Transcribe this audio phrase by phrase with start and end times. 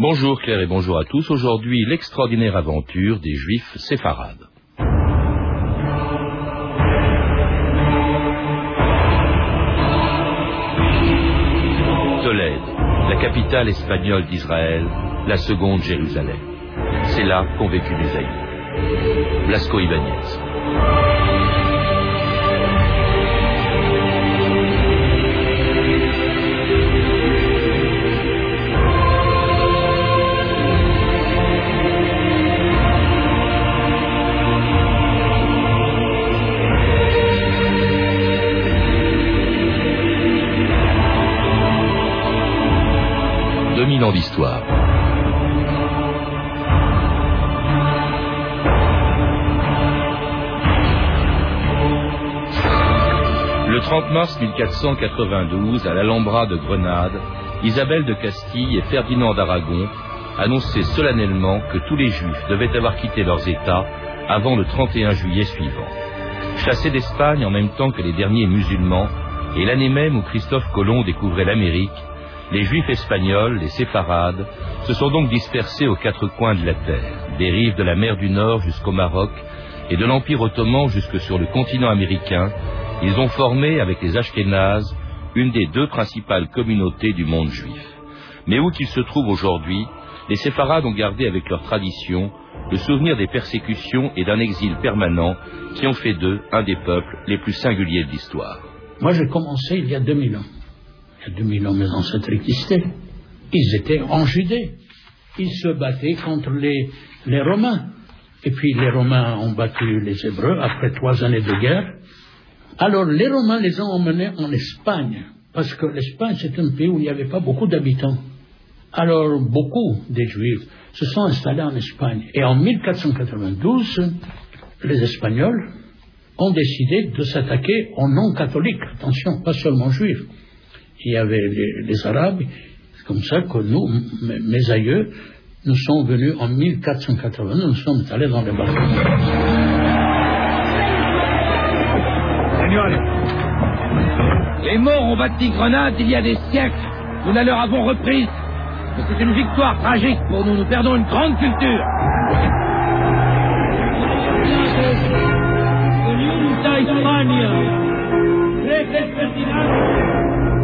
[0.00, 1.28] Bonjour Claire et bonjour à tous.
[1.28, 4.46] Aujourd'hui, l'extraordinaire aventure des Juifs séfarades.
[12.22, 12.60] Tolède,
[13.08, 14.86] la capitale espagnole d'Israël,
[15.26, 16.38] la seconde Jérusalem.
[17.06, 19.46] C'est là qu'ont vécu les aïeux.
[19.48, 21.27] Blasco Ibáñez.
[53.68, 57.20] Le 30 mars 1492, à l'Alhambra de Grenade,
[57.64, 59.88] Isabelle de Castille et Ferdinand d'Aragon
[60.38, 63.84] annonçaient solennellement que tous les Juifs devaient avoir quitté leurs États
[64.28, 65.88] avant le 31 juillet suivant.
[66.58, 69.08] Chassés d'Espagne en même temps que les derniers musulmans,
[69.56, 71.90] et l'année même où Christophe Colomb découvrait l'Amérique,
[72.50, 74.46] les juifs espagnols, les séfarades,
[74.84, 78.16] se sont donc dispersés aux quatre coins de la terre, des rives de la mer
[78.16, 79.30] du Nord jusqu'au Maroc
[79.90, 82.50] et de l'Empire ottoman jusque sur le continent américain.
[83.02, 84.96] Ils ont formé, avec les Ashkénazes,
[85.34, 87.86] une des deux principales communautés du monde juif.
[88.46, 89.84] Mais où qu'ils se trouvent aujourd'hui,
[90.28, 92.30] les séfarades ont gardé avec leur tradition
[92.70, 95.36] le souvenir des persécutions et d'un exil permanent
[95.74, 98.58] qui ont fait d'eux un des peuples les plus singuliers de l'histoire.
[99.00, 100.57] Moi, j'ai commencé il y a 2000 ans
[101.26, 102.84] il y a 2000 ans, mes ancêtres existaient.
[103.52, 104.72] Ils étaient en Judée.
[105.38, 106.90] Ils se battaient contre les,
[107.26, 107.90] les Romains.
[108.44, 111.94] Et puis les Romains ont battu les Hébreux après trois années de guerre.
[112.78, 116.98] Alors les Romains les ont emmenés en Espagne, parce que l'Espagne c'est un pays où
[116.98, 118.18] il n'y avait pas beaucoup d'habitants.
[118.92, 122.24] Alors beaucoup des Juifs se sont installés en Espagne.
[122.34, 124.12] Et en 1492,
[124.84, 125.72] les Espagnols
[126.38, 128.80] ont décidé de s'attaquer aux non-catholiques.
[128.94, 130.22] Attention, pas seulement juifs
[131.04, 131.40] il y avait
[131.84, 132.42] les, Arabes.
[132.94, 133.88] C'est comme ça que nous,
[134.22, 135.10] mes, aïeux,
[135.64, 139.88] nous sommes venus en 1480, nous sommes allés dans les Balkans.
[144.70, 146.76] les morts ont bâti Grenade il y a des siècles.
[147.26, 148.28] Nous la leur avons reprise.
[148.96, 150.56] C'est une victoire tragique pour nous.
[150.56, 151.84] Nous perdons une grande culture.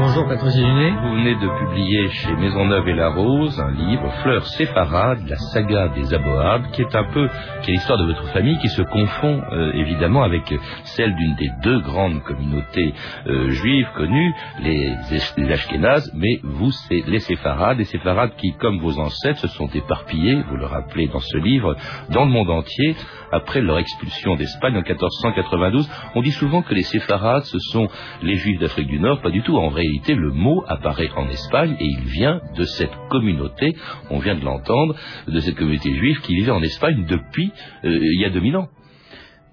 [0.00, 0.92] Bonjour Patrice Junet.
[0.92, 5.88] Vous venez de publier chez Maisonneuve et la Rose un livre, Fleurs séfarades, la saga
[5.88, 7.28] des Aboab, qui est un peu,
[7.60, 11.50] qui est l'histoire de votre famille, qui se confond euh, évidemment avec celle d'une des
[11.62, 12.94] deux grandes communautés
[13.26, 14.90] euh, juives connues, les,
[15.36, 19.68] les Ashkénazes, mais vous, c'est les séfarades, les séfarades qui, comme vos ancêtres, se sont
[19.68, 21.76] éparpillés, vous le rappelez dans ce livre,
[22.08, 22.96] dans le monde entier,
[23.32, 25.88] après leur expulsion d'Espagne en 1492.
[26.14, 27.88] On dit souvent que les séfarades, ce sont
[28.22, 29.56] les juifs d'Afrique du Nord, pas du tout.
[29.56, 33.74] En réalité, le mot apparaît en Espagne et il vient de cette communauté,
[34.10, 34.94] on vient de l'entendre,
[35.26, 37.50] de cette communauté juive qui vivait en Espagne depuis
[37.84, 38.68] euh, il y a 2000 ans.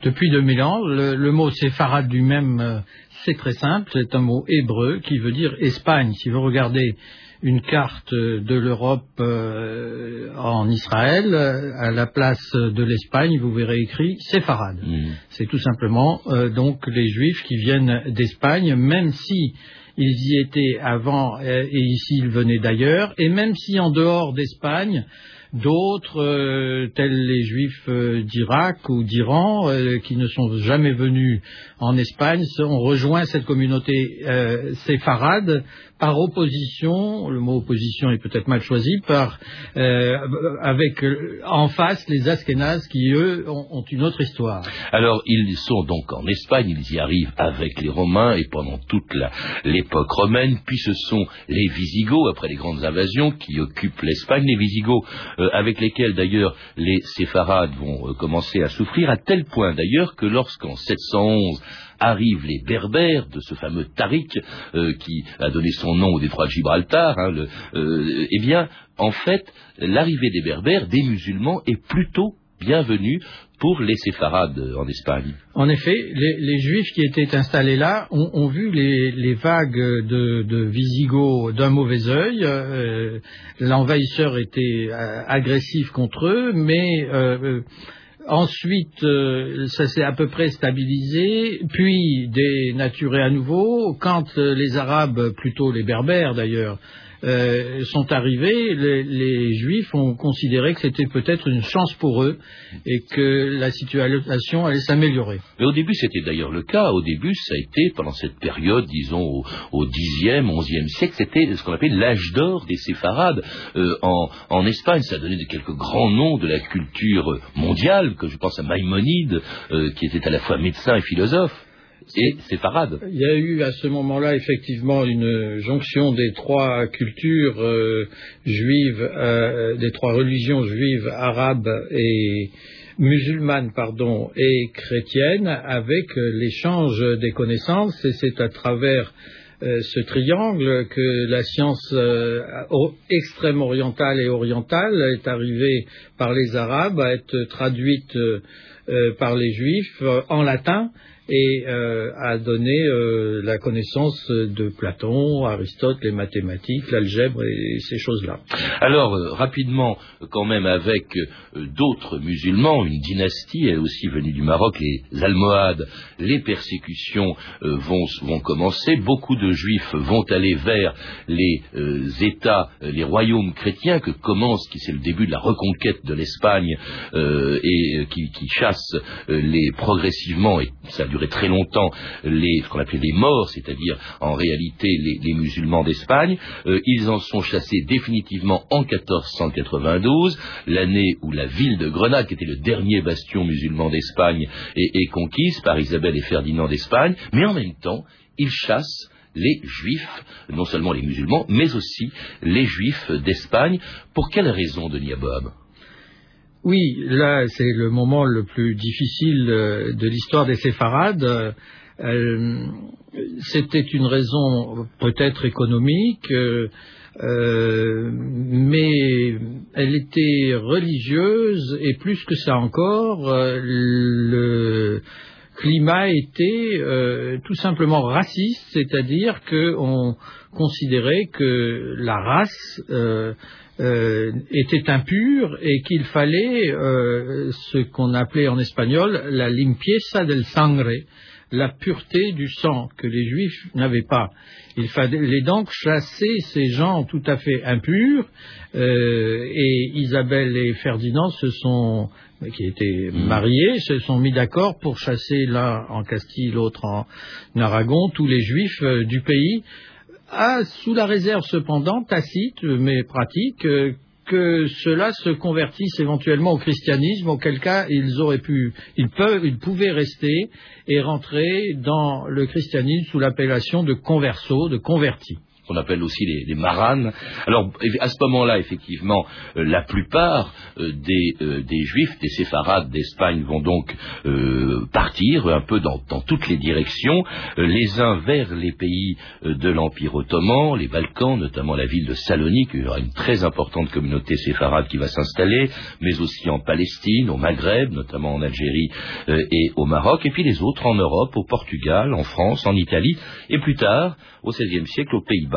[0.04, 2.80] Depuis 2000 ans, le, mot séfarade lui-même, euh,
[3.26, 6.14] c'est très simple, c'est un mot hébreu qui veut dire Espagne.
[6.14, 6.96] Si vous regardez
[7.42, 14.18] une carte de l'Europe euh, en Israël, à la place de l'Espagne, vous verrez écrit
[14.20, 14.78] séfarade.
[14.84, 15.06] Mmh.
[15.30, 16.22] C'est tout simplement
[16.56, 19.54] donc les Juifs qui viennent d'Espagne, même si
[19.98, 24.34] ils y étaient avant euh, et ici ils venaient d'ailleurs, et même si en dehors
[24.34, 25.06] d'Espagne,
[25.54, 29.70] d'autres, euh, tels les juifs euh, d'Irak ou d'Iran,
[30.04, 31.42] qui ne sont jamais venus
[31.80, 33.94] en Espagne, ont rejoint cette communauté
[34.86, 35.64] séfarade
[36.00, 39.40] par opposition, le mot opposition est peut-être mal choisi, par
[39.78, 40.18] euh,
[40.62, 44.64] avec euh, en face les Askénazes qui eux ont, une autre histoire.
[44.92, 49.12] Alors ils sont donc en Espagne, ils y arrivent avec les Romains et pendant toute
[49.64, 54.58] l'époque romaine, puis ce sont les Visigoths après les grandes invasions qui occupent l'Espagne, les
[54.58, 55.06] Visigoths
[55.40, 60.26] euh, avec lesquels d'ailleurs les séfarades vont commencer à souffrir à tel point d'ailleurs que
[60.26, 61.62] lorsqu'en 711
[62.00, 64.40] arrivent les Berbères de ce fameux Tariq
[64.76, 67.18] euh, qui a donné son nom au détroit de Gibraltar.
[67.18, 67.34] Hein,
[67.74, 73.20] euh, eh bien, en fait, l'arrivée des Berbères, des musulmans, est plutôt bienvenue
[73.60, 75.34] pour les séfarades en Espagne.
[75.56, 81.70] En effet, les, Juifs qui étaient installés là ont, vu les, vagues de, Visigoth d'un
[81.70, 82.42] mauvais œil.
[82.44, 83.20] Euh,
[83.60, 87.62] l'envahisseur était euh, agressif contre eux, mais euh,
[88.30, 89.06] Ensuite,
[89.68, 93.96] ça s'est à peu près stabilisé, puis dénaturé à nouveau.
[94.02, 96.78] Quand les Arabes, plutôt les Berbères d'ailleurs,
[97.24, 102.38] euh, sont arrivés, les, Juifs ont considéré que c'était peut-être une chance pour eux
[102.86, 105.40] et que la situation allait s'améliorer.
[105.60, 106.92] Mais au début, c'était d'ailleurs le cas.
[106.92, 111.64] Au début, ça a été, pendant cette période, disons, au, Xe, XIe siècle, c'était ce
[111.64, 113.44] qu'on appelle l'âge d'or des séfarades.
[113.76, 113.96] Euh,
[114.50, 118.60] en, Espagne, ça a donné quelques grands noms de la culture mondiale, que je pense
[118.60, 119.42] à Maïmonide,
[119.72, 121.67] euh, qui était à la fois médecin et philosophe
[123.12, 128.08] Il y a eu à ce moment-là effectivement une jonction des trois cultures euh,
[128.46, 132.52] juives, euh, des trois religions juives, arabes et
[132.98, 139.14] musulmanes, pardon, et chrétiennes, avec l'échange des connaissances, et c'est à travers
[139.62, 141.94] euh, ce triangle que la science
[143.10, 145.86] extrême orientale et orientale est arrivée
[146.18, 148.18] par les Arabes à être traduite
[149.20, 150.92] par les Juifs en latin
[151.30, 157.98] et euh, a donné euh, la connaissance de Platon, Aristote, les mathématiques, l'algèbre et ces
[157.98, 158.40] choses-là.
[158.80, 159.98] Alors, euh, rapidement,
[160.30, 161.06] quand même avec
[161.76, 165.88] d'autres musulmans, une dynastie, elle aussi venue du Maroc, les Almohades,
[166.20, 170.94] les persécutions vont, vont, commencer, beaucoup de juifs vont aller vers
[171.28, 171.62] les
[172.22, 176.78] États, les royaumes chrétiens que commence, qui c'est le début de la reconquête de l'Espagne
[177.14, 178.96] et qui, qui chasse
[179.28, 181.90] les progressivement, et ça dure très longtemps
[182.24, 184.88] les, ce qu'on appelait les morts, c'est-à-dire en réalité
[185.24, 186.38] les, musulmans d'Espagne.
[186.66, 192.36] Euh, ils en sont chassés définitivement en 1492, l'année où la ville de Grenade, qui
[192.36, 197.54] était le dernier bastion musulman d'Espagne, est, conquise par Isabelle et Ferdinand d'Espagne, mais en
[197.54, 198.04] même temps,
[198.38, 202.12] ils chassent les juifs, non seulement les musulmans, mais aussi
[202.42, 203.80] les juifs d'Espagne.
[204.14, 205.52] Pour quelle raison, Denis Aboab
[206.68, 211.54] oui, là, c'est le moment le plus difficile euh, de l'histoire des séfarades.
[212.02, 212.66] Euh,
[213.40, 219.38] c'était une raison peut-être économique, euh, mais
[219.76, 225.02] elle était religieuse et plus que ça encore, le
[225.56, 230.18] climat était tout simplement raciste, c'est-à-dire qu'on
[230.58, 232.82] considérait que la race
[233.80, 240.44] euh, était impur et qu'il fallait euh, ce qu'on appelait en espagnol la limpieza del
[240.46, 240.90] sangre,
[241.52, 244.32] la pureté du sang que les juifs n'avaient pas.
[244.78, 248.28] Il fallait donc chasser ces gens tout à fait impurs
[248.74, 252.10] euh, et Isabelle et Ferdinand se sont
[252.56, 253.28] qui étaient mmh.
[253.28, 257.06] mariés, se sont mis d'accord pour chasser l'un en Castille, l'autre en
[257.56, 259.64] Aragon, tous les juifs du pays
[260.30, 263.94] a, sous la réserve cependant, tacite mais pratique, euh,
[264.26, 269.58] que cela se convertisse éventuellement au christianisme, auquel cas ils auraient pu, ils peuvent, ils
[269.58, 270.50] pouvaient rester
[270.88, 276.56] et rentrer dans le christianisme sous l'appellation de converso, de converti qu'on appelle aussi les,
[276.56, 277.12] maranes.
[277.46, 282.90] Alors, à ce moment-là, effectivement, euh, la plupart euh, des, euh, des, juifs, des séfarades
[282.90, 283.96] d'Espagne vont donc
[284.92, 287.24] partir un peu dans, toutes les directions,
[287.58, 292.70] les uns vers les pays de l'Empire ottoman, les Balkans, notamment la ville de Salonique,
[292.74, 295.70] il y aura une très importante communauté séfarade qui va s'installer,
[296.02, 298.90] mais aussi en Palestine, au Maghreb, notamment en Algérie
[299.28, 303.18] et au Maroc, et puis les autres en Europe, au Portugal, en France, en Italie,
[303.50, 305.57] et plus tard, au XVIe siècle, aux Pays-Bas,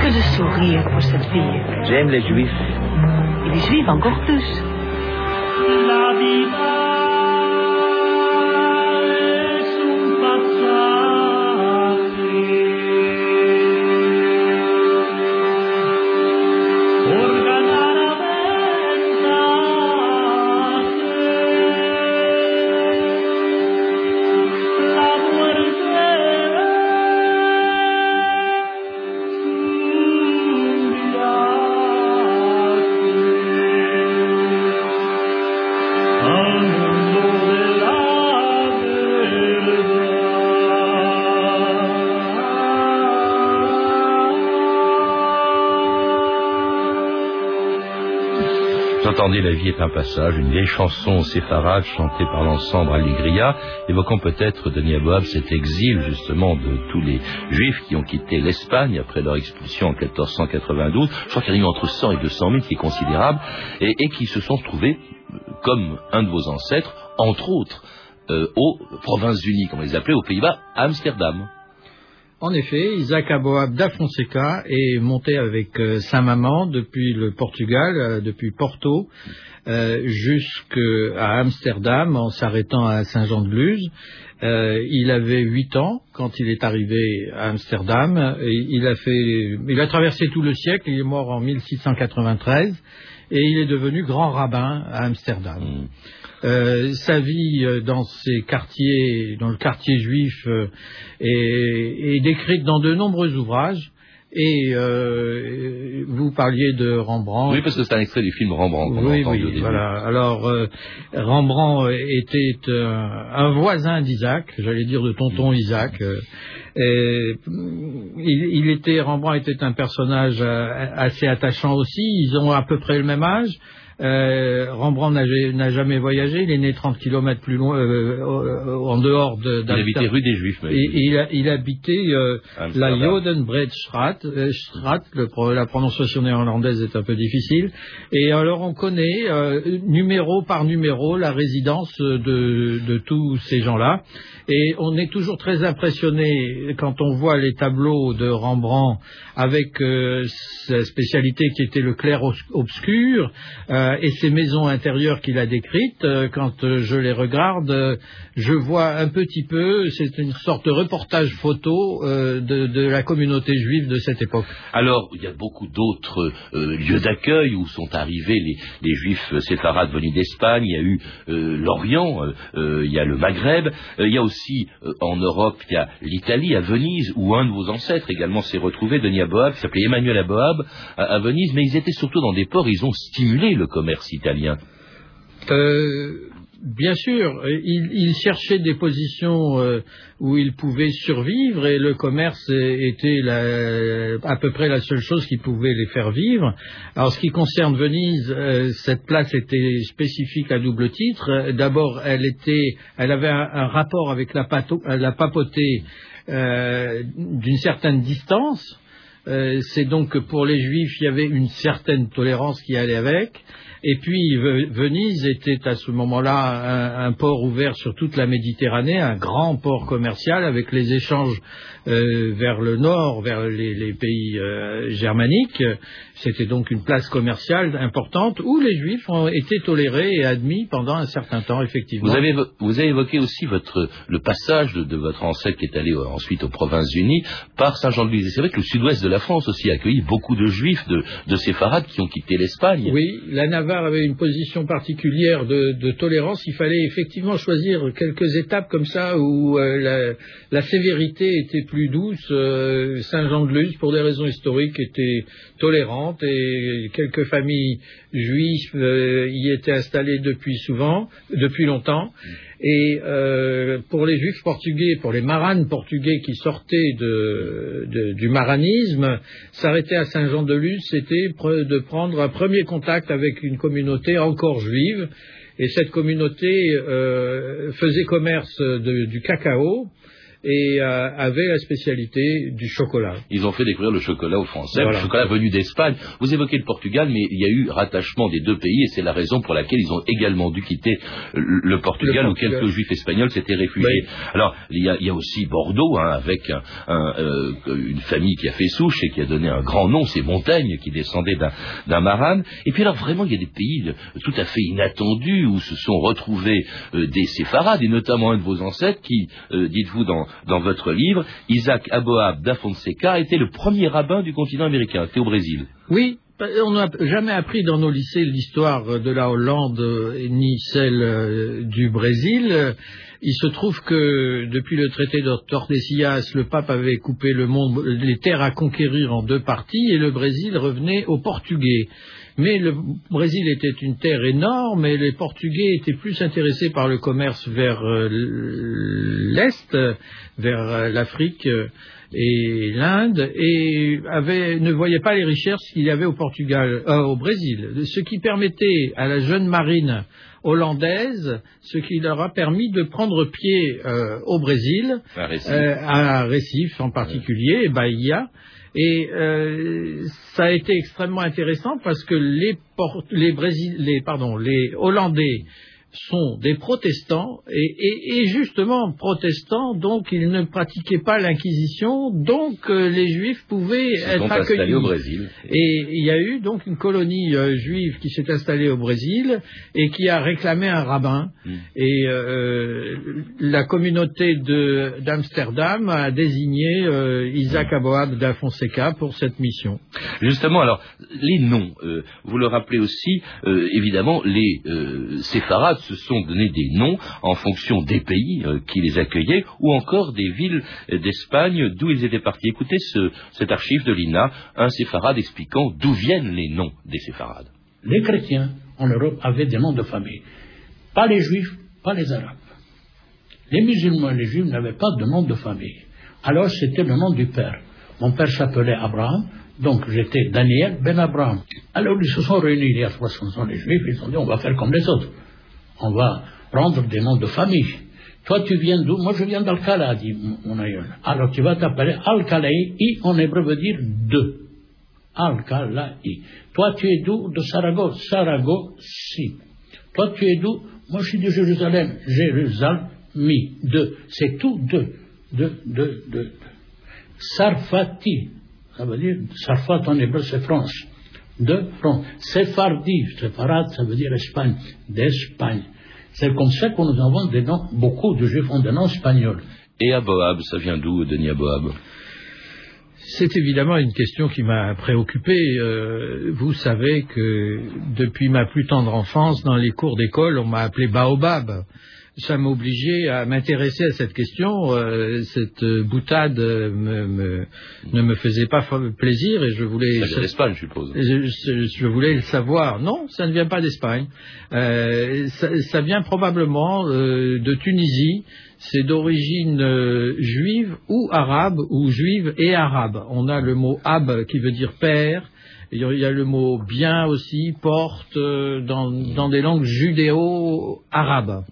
[0.00, 1.60] Que de sourire pour cette fille.
[1.84, 2.50] J'aime les juifs.
[3.46, 4.62] Et les juifs encore plus.
[49.04, 53.56] J'entendais La vie est un passage, une vieille chanson séfarade chantée par l'ensemble Allegria,
[53.88, 59.00] évoquant peut-être Denis Aboab cet exil justement de tous les juifs qui ont quitté l'Espagne
[59.00, 61.10] après leur expulsion en 1492.
[61.24, 63.40] Je crois qu'il y a eu entre 100 et 200 000 qui est considérable,
[63.80, 64.96] et, qui se sont trouvés,
[65.64, 67.82] comme un de vos ancêtres, entre autres,
[68.30, 71.48] euh, aux Provinces-Unies, comme on les appelait, aux Pays-Bas, à Amsterdam.
[72.42, 77.94] En effet, Isaac Aboab da Fonseca est monté avec euh, sa maman depuis le Portugal,
[77.96, 79.08] euh, depuis Porto,
[79.68, 83.88] euh, jusqu'à Amsterdam, en s'arrêtant à Saint-Jean-de-Luz.
[84.42, 88.36] Euh, il avait huit ans quand il est arrivé à Amsterdam.
[88.42, 90.90] Il a fait, il a traversé tout le siècle.
[90.90, 92.74] Il est mort en 1693
[93.32, 95.62] et il est devenu grand rabbin à Amsterdam.
[95.62, 95.88] Mm.
[96.44, 100.66] Euh, sa vie euh, dans ces quartiers, dans le quartier juif, euh,
[101.20, 103.92] est, est décrite dans de nombreux ouvrages.
[104.34, 107.54] Et euh, vous parliez de Rembrandt.
[107.54, 110.02] Oui, parce que c'est un extrait du film Rembrandt Oui, oui, voilà.
[110.06, 110.68] Alors, euh,
[111.12, 112.96] Rembrandt était euh,
[113.34, 116.00] un voisin d'Isaac, j'allais dire de tonton Isaac.
[116.00, 116.18] euh,
[116.76, 122.00] et, mm, il, il était, Rembrandt était un personnage euh, assez attachant aussi.
[122.00, 123.50] Ils ont à peu près le même âge.
[124.02, 126.42] Euh, Rembrandt n'a ja- n'a jamais voyagé.
[126.42, 129.62] Il est né 30 kilomètres plus loin, euh, euh, en dehors de.
[129.64, 130.58] Il habitait rue des Juifs.
[130.62, 130.74] mais-
[131.32, 132.38] il, habitait euh,
[132.74, 132.90] la.
[132.98, 134.18] Jodenbreedstraat,
[135.54, 137.70] la prononciation néerlandaise est un peu difficile.
[138.12, 139.28] Et alors on connaît
[139.86, 144.02] numéro par numéro la résidence de, de tous ces gens-là.
[144.48, 149.00] Et on est toujours très impressionné quand on voit les tableaux de Rembrandt
[149.36, 149.68] avec
[150.66, 152.20] sa spécialité qui était le clair
[152.52, 153.30] obscur
[153.70, 156.04] euh, et ces maisons intérieures qu'il a décrites.
[156.04, 157.96] Euh, quand euh, je les regarde, euh,
[158.36, 163.52] je vois un petit peu, c'est une sorte de reportage photo euh, de, la communauté
[163.54, 164.46] juive de cette époque.
[164.72, 168.38] Alors, il y a beaucoup d'autres euh, lieux d'accueil où sont arrivés
[168.82, 170.64] les, juifs séfarades venus d'Espagne.
[170.64, 173.66] Il y a eu euh, l'Orient, euh, euh, il y a le Maghreb.
[173.66, 177.34] Euh, il y a aussi euh, en Europe, il y a l'Italie, à Venise, où
[177.34, 180.64] un de vos ancêtres également s'est retrouvé, Denis Aboab, qui s'appelait Emmanuel Aboab,
[180.96, 181.52] à Venise.
[181.54, 184.56] Mais ils étaient surtout dans des ports, ils ont stimulé le commerce italien.
[185.50, 186.28] Euh,
[186.62, 189.80] bien sûr, il, il cherchait des positions euh,
[190.20, 193.20] où il pouvait survivre et le commerce était
[194.22, 196.54] à peu près la seule chose qui pouvait les faire vivre.
[196.94, 201.50] Alors, ce qui concerne Venise, euh, cette place était spécifique à double titre.
[201.52, 205.82] D'abord, elle était, elle avait un, rapport avec la, pato- la papauté
[206.28, 208.78] d'une certaine distance.
[209.28, 212.96] Euh, c'est donc que pour les juifs, il y avait une certaine tolérance qui allait
[212.96, 213.30] avec.
[213.84, 218.98] Et puis Ve- Venise était à ce moment-là un, port ouvert sur toute la Méditerranée,
[218.98, 221.40] un grand port commercial avec les échanges
[221.88, 225.62] euh, vers le nord, vers les, pays euh, germaniques.
[226.14, 230.94] C'était donc une place commerciale importante où les juifs ont été tolérés et admis pendant
[230.94, 232.08] un certain temps, effectivement.
[232.60, 233.46] Vous avez, évoqué aussi
[234.08, 237.24] le passage de, votre ancêtre qui est allé ensuite aux Provinces-Unies
[237.56, 238.30] par Saint-Jean-de-Luz.
[238.32, 241.36] C'est vrai que le sud-ouest la France aussi a accueilli beaucoup de juifs, de, de
[241.92, 242.90] qui ont quitté l'Espagne.
[242.92, 246.42] Oui, la Navarre avait une position particulière de, tolérance.
[246.46, 250.14] Il fallait effectivement choisir quelques étapes comme ça où euh, la,
[250.50, 252.26] la sévérité était plus douce.
[252.30, 255.24] Euh, Saint-Jean-de-Luz, pour des raisons historiques, était
[255.58, 257.80] tolérante et quelques familles
[258.12, 262.12] juives euh, y étaient installées depuis souvent, depuis longtemps.
[262.64, 268.28] Et euh, pour les juifs portugais, pour les maranes portugais qui sortaient de, de- du
[268.28, 269.18] maranisme,
[269.52, 275.08] s'arrêter à Saint-Jean-de-Luz, c'était de prendre un premier contact avec une communauté encore juive.
[275.58, 279.86] Et cette communauté euh, faisait commerce de- du cacao
[280.44, 283.14] et euh, avait la spécialité du chocolat.
[283.30, 284.98] Ils ont fait découvrir le chocolat aux Français, Voilà.
[284.98, 285.94] le chocolat venu d'Espagne.
[286.20, 289.02] Vous évoquez le Portugal, mais il y a eu rattachement des deux pays et c'est
[289.02, 290.98] la raison pour laquelle ils ont également dû quitter
[291.34, 293.88] le, le Portugal, où quelques juifs espagnols s'étaient réfugiés.
[294.02, 294.08] Oui.
[294.34, 298.00] Alors, il y, a, il y a aussi Bordeaux, hein, avec un- un, euh, une
[298.00, 300.90] famille qui a fait souche et qui a donné un grand nom, c'est Montaigne, qui
[300.90, 301.52] descendait d'un
[301.86, 302.42] d'un marane.
[302.66, 305.76] Et puis alors, vraiment, il y a des pays tout à fait inattendus où se
[305.76, 310.26] sont retrouvés euh, des séfarades, et notamment un de vos ancêtres qui, euh, dites-vous dans,
[310.46, 315.20] dans votre livre, Isaac Aboab da Fonseca, était le premier rabbin du continent américain, c'était
[315.20, 315.66] au Brésil.
[315.90, 316.18] Oui,
[316.64, 319.80] on n'a jamais appris dans nos lycées l'histoire de la Hollande
[320.30, 322.74] ni celle euh, du Brésil.
[323.24, 327.80] Il se trouve que depuis le traité de Tordesillas, le pape avait coupé le monde,
[327.84, 331.86] les terres à conquérir en deux parties et le Brésil revenait aux Portugais.
[332.38, 332.74] Mais le
[333.10, 337.82] Brésil était une terre énorme et les Portugais étaient plus intéressés par le commerce vers
[337.84, 339.76] euh, l'Est,
[340.38, 341.46] vers euh, l'Afrique.
[341.46, 341.68] euh,
[342.14, 343.98] et l'Inde et
[344.60, 348.18] ne voyait pas les richesses qu'il y avait au Portugal, euh, au Brésil, ce qui
[348.18, 350.04] permettait à la jeune marine
[350.44, 355.50] hollandaise, ce qui leur a permis de prendre pied euh, au Brésil, À Recife.
[355.50, 358.26] euh, à Recife en particulier, et Bahia.
[358.74, 360.02] Et euh,
[360.34, 362.56] ça a été extrêmement intéressant parce que les,
[363.10, 364.00] les, Brésil- les
[364.76, 365.44] Hollandais
[365.94, 372.58] sont des protestants et, et- et justement protestants, donc ils ne pratiquaient pas l'inquisition, donc
[372.70, 374.74] euh, les juifs pouvaient Ils être accueillis.
[374.74, 375.28] au Brésil.
[375.50, 379.40] Et il y a eu donc une colonie euh, juive qui s'est installée au Brésil
[379.74, 381.30] et qui a réclamé un rabbin.
[381.44, 381.50] Mm.
[381.76, 382.96] Et euh,
[383.40, 384.36] la communauté
[385.00, 389.78] d'Amsterdam a désigné euh, Isaac Aboab da Fonseca pour cette mission.
[390.20, 390.82] Justement, alors,
[391.20, 394.91] les noms, euh, vous le rappelez aussi, euh, évidemment, les euh,
[395.22, 399.72] séfarades se sont donné des noms en fonction des pays euh, qui les accueillaient ou
[399.72, 402.48] encore des villes euh, d'Espagne d'où ils étaient partis.
[402.48, 407.48] Écoutez ce, cette archive de l'INA, un séfarade expliquant d'où viennent les noms des séfarades.
[407.84, 410.22] Les chrétiens en Europe avaient des noms de famille.
[410.94, 411.52] Pas les juifs,
[411.82, 412.36] pas les arabes.
[413.50, 415.82] Les musulmans et les juifs n'avaient pas de nom de famille.
[416.22, 417.60] Alors c'était le nom du père.
[418.00, 419.28] Mon père s'appelait Abraham,
[419.60, 421.40] donc j'étais Daniel ben Abraham.
[421.74, 424.16] Alors ils se sont réunis il y a 300 ans, les juifs, ils ont dit
[424.16, 425.08] on va faire comme les autres.
[425.80, 427.74] On va prendre des noms de famille.
[428.24, 428.96] Toi tu viens d'où?
[429.02, 430.86] Moi je viens d'Alcala, dit mon- aïeul.
[431.04, 433.78] Alors tu vas t'appeler Al-Kalaï, I en hébreu veut dire
[434.08, 434.38] deux.
[435.14, 436.22] Al-Kalaï.
[436.54, 437.30] Toi, tu es d'où?
[437.34, 438.02] De Saragosse.
[438.08, 439.34] Saragossi.
[439.94, 440.62] Toi, tu es d'où?
[440.90, 441.98] Moi, je suis de Jérusalem.
[442.06, 443.56] Jérusalem, mi.
[443.62, 443.96] Deux.
[444.08, 444.58] C'est tout.
[444.70, 444.94] Deux,
[445.32, 446.02] deux, deux.
[446.10, 446.32] deux.
[447.18, 448.30] Sarfati.
[448.76, 450.72] Ça veut dire, Sarfat en hébreu, c'est France.
[451.38, 452.04] De France.
[452.18, 453.06] Sephardi.
[453.18, 454.56] Sepharad, ça veut dire Espagne.
[454.88, 455.62] D'Espagne.
[456.12, 459.42] C'est comme ça que nous avons des noms, beaucoup de juifs ont des noms espagnols.
[459.80, 461.72] Et Aboab, ça vient d'où, Denis Aboab
[462.98, 465.34] C'est évidemment une question qui m'a préoccupé.
[465.58, 467.60] Euh, vous savez que
[467.96, 471.64] depuis ma plus tendre enfance, dans les cours d'école, on m'a appelé Baobab.
[472.18, 474.74] Ça m'obligeait à m'intéresser à cette question.
[474.74, 477.46] Euh, cette euh, boutade euh, me- me-
[477.94, 478.60] ne me faisait pas
[478.98, 480.00] plaisir et je voulais.
[480.00, 480.92] Ça vient d'Espagne, je suppose.
[480.94, 482.80] Je, je- je voulais le savoir.
[482.80, 484.08] Non, ça ne vient pas d'Espagne.
[484.52, 488.24] Euh, ça, ça vient probablement euh, de Tunisie.
[488.70, 493.02] C'est d'origine euh, juive ou arabe, ou juive et arabe.
[493.10, 495.28] On a le mot ab qui veut dire père.
[495.74, 501.44] Il y a- le mot bien aussi, porte, euh, dans, des langues judéo-arabes.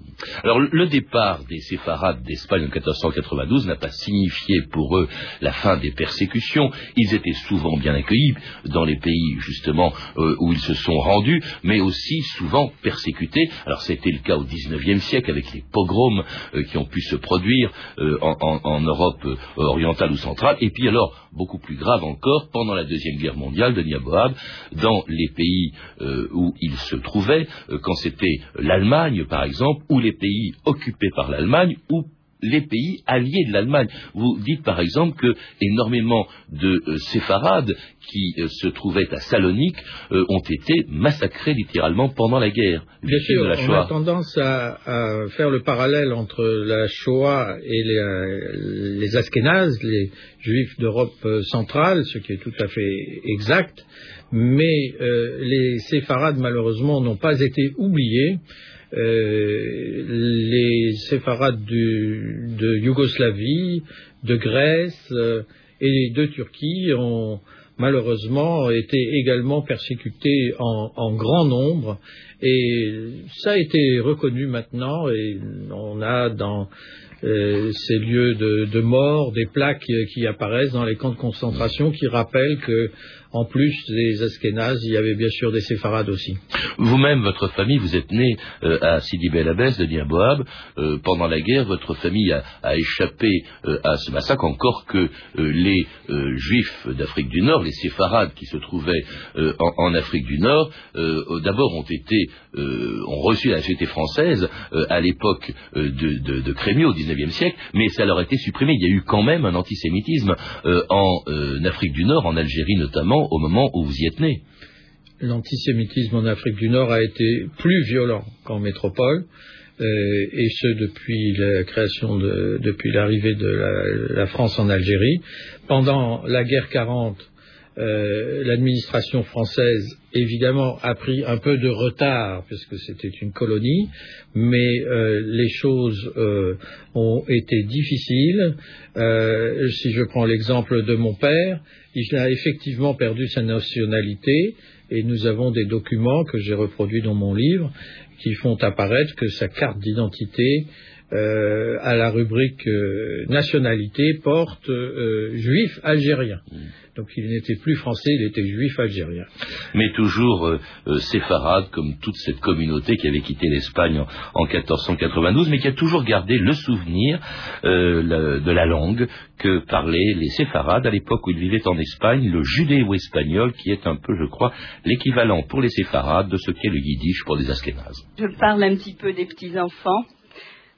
[0.44, 5.08] Alors, le départ des séfarades d'Espagne en 1492 n'a pas signifié pour eux
[5.40, 6.70] la fin des persécutions.
[6.98, 8.34] Ils étaient souvent bien accueillis
[8.66, 13.48] dans les pays, justement, euh, où ils se sont rendus, mais aussi souvent persécutés.
[13.64, 16.22] Alors, c'était le cas au XIXe siècle avec les pogroms
[16.68, 20.56] qui ont pu se produire euh, en, Europe euh, orientale ou centrale.
[20.60, 24.32] Et puis, alors, beaucoup plus grave encore, pendant la Deuxième Guerre mondiale de Niaboab,
[24.72, 29.98] dans les pays euh, où ils se trouvaient, euh, quand c'était l'Allemagne, par exemple, ou
[29.98, 32.04] les pays occupés par l'Allemagne, ou
[32.42, 33.88] les pays alliés de l'Allemagne.
[34.14, 37.74] Vous dites par exemple que énormément de euh, séfarades
[38.10, 39.76] qui euh, se trouvaient à Salonique
[40.12, 42.84] euh, ont été massacrés littéralement pendant la guerre.
[43.02, 43.86] Bien sûr, de la on a Shoah.
[43.88, 50.10] tendance à, à faire le parallèle entre la Shoah et les, euh, les Ashkénazes, les
[50.40, 53.84] Juifs d'Europe centrale, ce qui est tout à fait exact.
[54.32, 54.94] Mais
[55.40, 58.38] les séfarades, malheureusement, n'ont pas été oubliés.
[58.92, 63.82] Euh, les séfarades de Yougoslavie,
[64.24, 65.42] de Grèce euh,
[65.80, 67.40] et de Turquie ont
[67.78, 71.98] malheureusement été également persécutés en, grand nombre.
[72.42, 72.92] Et
[73.38, 75.38] ça a été reconnu maintenant et
[75.70, 76.68] on a dans
[77.24, 82.06] euh, ces lieux de, mort des plaques qui apparaissent dans les camps de concentration qui
[82.06, 82.90] rappellent que
[83.32, 86.36] en plus des Askénazes, il y avait bien sûr des séfarades aussi.
[86.78, 90.44] Vous-même, votre famille, vous êtes né euh, à Sidi Bel Abbès de Niaboab.
[90.78, 93.28] Euh, pendant la guerre, votre famille a, échappé
[93.66, 98.56] euh, à ce massacre, encore que les Juifs d'Afrique du Nord, les séfarades qui se
[98.56, 99.04] trouvaient
[99.58, 104.48] en, Afrique du Nord, d'abord ont été ont reçu la nationalité française
[104.88, 108.74] à l'époque de, de, Crémieux au XIXe siècle, mais ça leur a été supprimé.
[108.74, 111.22] Il y a eu quand même un antisémitisme en
[111.64, 114.42] Afrique du Nord, en Algérie notamment, au moment où vous y êtes né.
[115.20, 119.24] L'antisémitisme en Afrique du Nord a été plus violent qu'en métropole,
[119.80, 125.20] euh, et ce depuis la création de, depuis l'arrivée de la, la France en Algérie.
[125.68, 127.16] Pendant la guerre 40,
[127.78, 133.88] euh, l'administration française, évidemment, a pris un peu de retard, puisque c'était une colonie,
[134.34, 136.56] mais euh, les choses euh,
[136.94, 138.56] ont été difficiles.
[138.96, 141.60] Euh, si je prends l'exemple de mon père,
[141.94, 144.56] il a effectivement perdu sa nationalité,
[144.90, 147.72] et nous avons des documents que j'ai reproduits dans mon livre
[148.18, 150.66] qui font apparaître que sa carte d'identité
[151.12, 156.40] euh, à la rubrique euh, nationalité porte euh, juif algérien.
[156.96, 159.24] Donc il n'était plus français, il était juif algérien.
[159.74, 160.58] Mais toujours
[160.98, 165.72] séfarade, comme toute cette communauté qui avait quitté l'Espagne en, en 1492, mais qui a
[165.72, 167.20] toujours gardé le souvenir
[167.64, 169.06] euh, de la langue
[169.38, 173.86] que parlaient les séfarades à l'époque où ils vivaient en Espagne, le judéo-espagnol, qui est
[173.86, 174.52] un peu, je crois,
[174.84, 178.06] l'équivalent pour les séfarades de ce qu'est le yiddish pour les askénazes.
[178.18, 180.04] Je parle un petit peu des petits-enfants,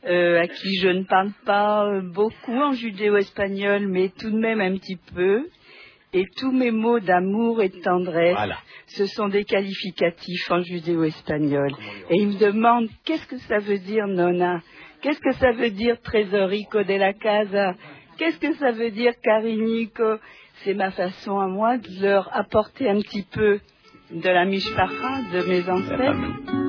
[0.04, 4.60] euh, à qui je ne parle pas euh, beaucoup en judéo-espagnol, mais tout de même
[4.60, 5.46] un petit peu.
[6.14, 8.58] Et tous mes mots d'amour et de tendresse, Voilà.
[8.86, 11.70] ce sont des qualificatifs en judéo-espagnol.
[12.10, 14.60] Et ils me demandent qu'est-ce que ça veut dire nona?
[15.00, 17.74] Qu'est-ce que ça veut dire trésorico de la casa?
[18.18, 20.18] Qu'est-ce que ça veut dire carinico?
[20.64, 23.58] C'est ma façon à moi de leur apporter un petit peu
[24.10, 26.61] de la mishpacha de mes ancêtres.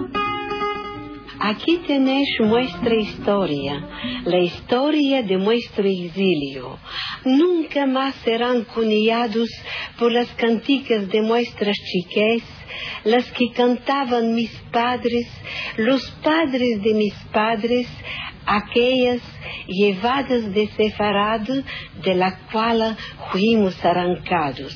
[1.45, 3.85] Aquí tenéis nuestra historia,
[4.23, 6.79] la historia de nuestro exilio.
[7.25, 9.49] Nunca más serán cunillados
[9.99, 12.43] por las canticas de nuestras chiques,
[13.03, 15.27] las que cantaban mis padres,
[15.75, 17.89] los padres de mis padres,
[18.45, 19.21] aquellas
[19.67, 21.45] llevadas de Sefarad,
[22.05, 22.95] de la cual
[23.33, 24.73] fuimos arrancados.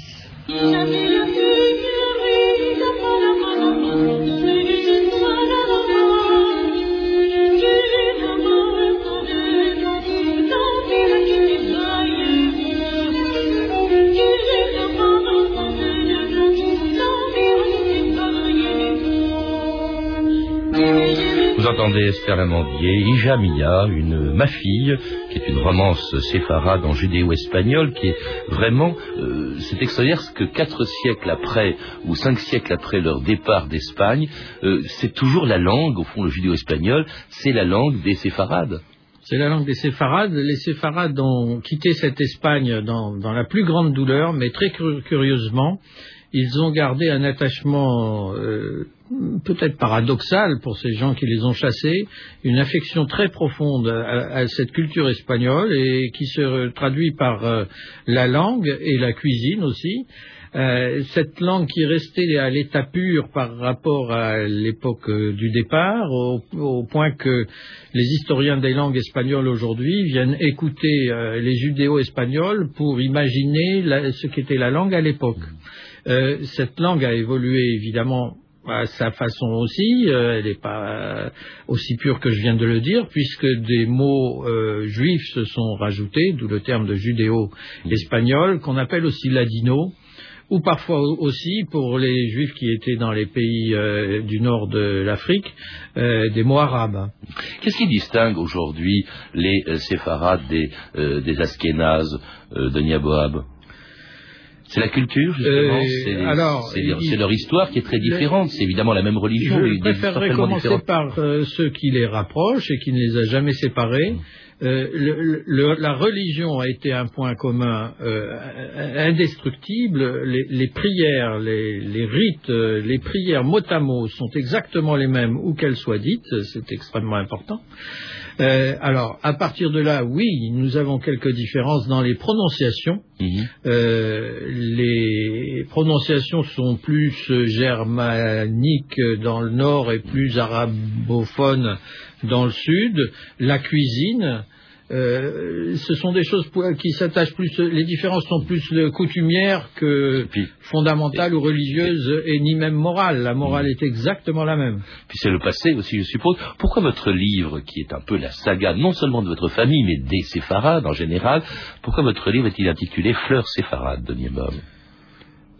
[21.88, 24.98] Entendez Esther Lamandier, Ijamia, une ma fille,
[25.30, 28.18] qui est une romance séfarade en judéo-espagnol, qui est
[28.50, 34.28] vraiment, euh, c'est extraordinaire que quatre siècles après, ou cinq siècles après leur départ d'Espagne,
[34.64, 38.82] euh, c'est toujours la langue, au fond, le judéo-espagnol, c'est la langue des séfarades.
[39.22, 40.34] C'est la langue des séfarades.
[40.34, 45.80] Les séfarades ont quitté cette Espagne dans, la plus grande douleur, mais très cur- curieusement,
[46.34, 48.88] ils ont gardé un attachement euh,
[49.44, 52.08] peut-être paradoxal pour ces gens qui les ont chassés,
[52.44, 57.66] une affection très profonde à, cette culture espagnole et qui se traduit par euh,
[58.06, 60.06] la langue et la cuisine aussi.
[60.56, 66.10] Euh, cette langue qui restait à l'état pur par rapport à l'époque euh, du départ,
[66.12, 67.46] au, point que
[67.94, 74.70] les historiens des langues espagnoles aujourd'hui viennent écouter les judéo-espagnols pour imaginer ce qu'était la
[74.70, 75.44] langue à l'époque.
[76.06, 78.38] Cette langue a évolué évidemment
[78.70, 80.90] à sa façon aussi, euh, elle n'est pas
[81.26, 81.30] euh,
[81.68, 85.74] aussi pure que je viens de le dire, puisque des mots euh, juifs se sont
[85.80, 89.92] rajoutés, d'où le terme de judéo-espagnol, qu'on appelle aussi ladino,
[90.50, 93.76] ou parfois au- aussi pour les juifs qui étaient dans les pays
[94.28, 95.54] du nord de l'Afrique,
[95.96, 97.10] des mots arabes.
[97.62, 100.70] Qu'est-ce qui distingue aujourd'hui les séfarades des,
[101.22, 102.18] des askénazes
[102.56, 103.44] de Niaboab?
[104.70, 105.78] C'est la culture, justement.
[105.78, 105.82] Euh,
[106.74, 108.50] c'est leur, il- c'est leur histoire qui est très différente.
[108.50, 112.78] C'est évidemment la même religion, Je préférerais commencer par euh, ceux qui les rapprochent et
[112.80, 114.16] qui ne les a jamais séparés.
[114.64, 118.36] Euh, le- le- la religion a été un point commun euh,
[119.12, 120.24] indestructible.
[120.26, 125.08] Les, les prières, les, les rites, euh, les prières mot à mot sont exactement les
[125.08, 126.26] mêmes où qu'elles soient dites.
[126.54, 127.62] C'est extrêmement important.
[128.40, 133.02] Euh, alors, à partir de là, oui, nous avons quelques différences dans les prononciations.
[133.20, 133.48] Mhm.
[133.66, 141.78] Euh, les prononciations sont plus euh, germaniques dans le nord et plus arabophones
[142.24, 142.98] dans le sud.
[143.40, 144.44] La cuisine,
[144.90, 147.58] euh, ce sont des choses qui s'attachent plus.
[147.60, 153.22] Les différences sont plus coutumières que Puis, fondamentales ou religieuses et ni même morales.
[153.22, 154.82] La morale est exactement la même.
[155.08, 156.38] puis c'est le passé aussi, je suppose.
[156.58, 159.98] Pourquoi votre livre, qui est un peu la saga non seulement de votre famille, mais
[160.10, 161.44] des séfarades en général,
[161.82, 164.54] pourquoi votre livre est-il intitulé Fleurs séfarades de Niebob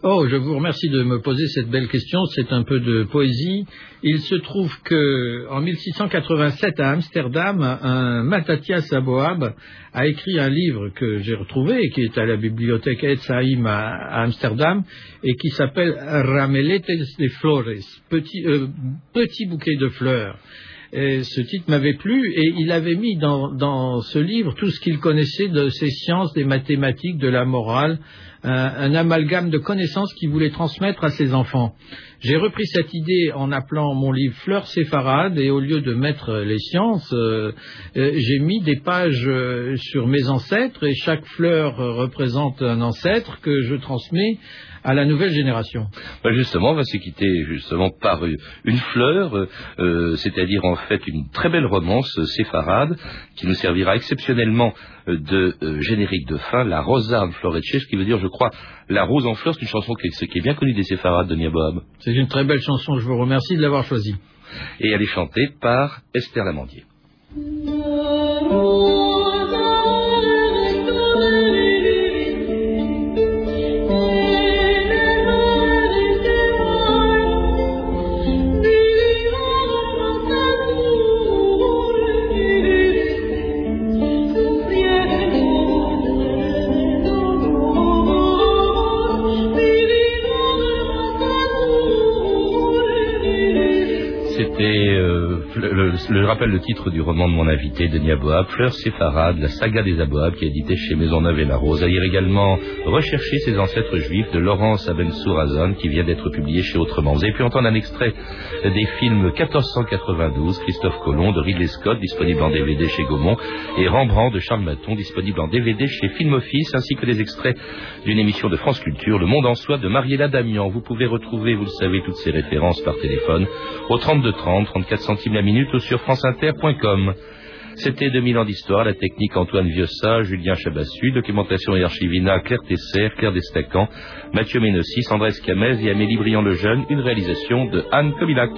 [0.04, 2.24] Oh, je vous remercie de me poser cette belle question.
[2.26, 3.64] C'est un peu de poésie.
[4.04, 9.54] Il se trouve que, en 1687 à Amsterdam, un Mattathias Aboab
[9.92, 13.88] a écrit un livre que j'ai retrouvé et qui est à la bibliothèque Etzaïm à,
[13.88, 14.84] à Amsterdam
[15.24, 17.64] et qui s'appelle Rameletes de Flores,
[18.08, 18.68] petit, euh,
[19.12, 20.38] petit bouquet de fleurs.
[20.92, 24.80] Et ce titre m'avait plu et il avait mis dans, dans ce livre tout ce
[24.80, 27.98] qu'il connaissait de ces sciences, des mathématiques, de la morale,
[28.42, 31.74] un, amalgame de connaissances qu'il voulait transmettre à ses enfants.
[32.20, 36.38] J'ai repris cette idée en appelant mon livre Fleurs séfarades et au lieu de mettre
[36.38, 37.52] les sciences, euh,
[37.96, 43.40] euh, j'ai mis des pages euh, sur mes ancêtres et chaque fleur représente un ancêtre
[43.40, 44.38] que je transmets
[44.82, 45.86] à la nouvelle génération.
[46.24, 46.98] Bah, justement, on va se
[47.46, 49.46] justement par une fleur,
[49.78, 52.96] euh, c'est-à-dire en fait une très belle romance séfarade
[53.36, 54.74] qui nous servira exceptionnellement
[55.06, 58.50] de générique de fin, la Rosa en Florecce, ce qui veut dire, je crois,
[58.88, 61.28] la rose en fleurs, c'est une chanson qui est, qui est bien connue des séfarades
[61.28, 61.82] de Niaboab.
[62.00, 64.16] C'est une très belle chanson, je vous remercie de l'avoir choisie.
[64.80, 66.84] Et elle est chantée par Esther Lamandier.
[94.60, 99.38] Euh, le, je rappelle le titre du roman de mon invité, Denis Aboab, Fleurs séfarades,
[99.38, 101.82] la saga des Aboab, qui est édité chez Maisonneuve et La Rose.
[101.82, 107.12] À également Rechercher ses ancêtres juifs de Laurence Abensour-Azon, qui vient d'être publié chez Autrement.
[107.12, 108.12] Vous avez pu entendre un extrait
[108.64, 113.36] des films 1492, Christophe Colomb, de Ridley Scott, disponible en DVD chez Gaumont,
[113.78, 117.56] et Rembrandt de Charles Maton, disponible en DVD chez Film Office, ainsi que des extraits
[118.04, 120.68] d'une émission de France Culture, Le Monde en Soi, de Mariella Damian.
[120.68, 123.46] Vous pouvez retrouver, vous le savez, toutes ces références par téléphone
[123.88, 127.14] au 32 30, 34 centimes la minute ou sur franceinter.com.
[127.76, 133.10] C'était 2000 ans d'histoire, la technique Antoine Viossa, Julien Chabassu, documentation et archivina Claire Tesser,
[133.16, 133.88] Claire Destacan,
[134.32, 138.50] Mathieu Ménossi, Sandra Escamez et Amélie Briand-Lejeune, une réalisation de Anne Comilac.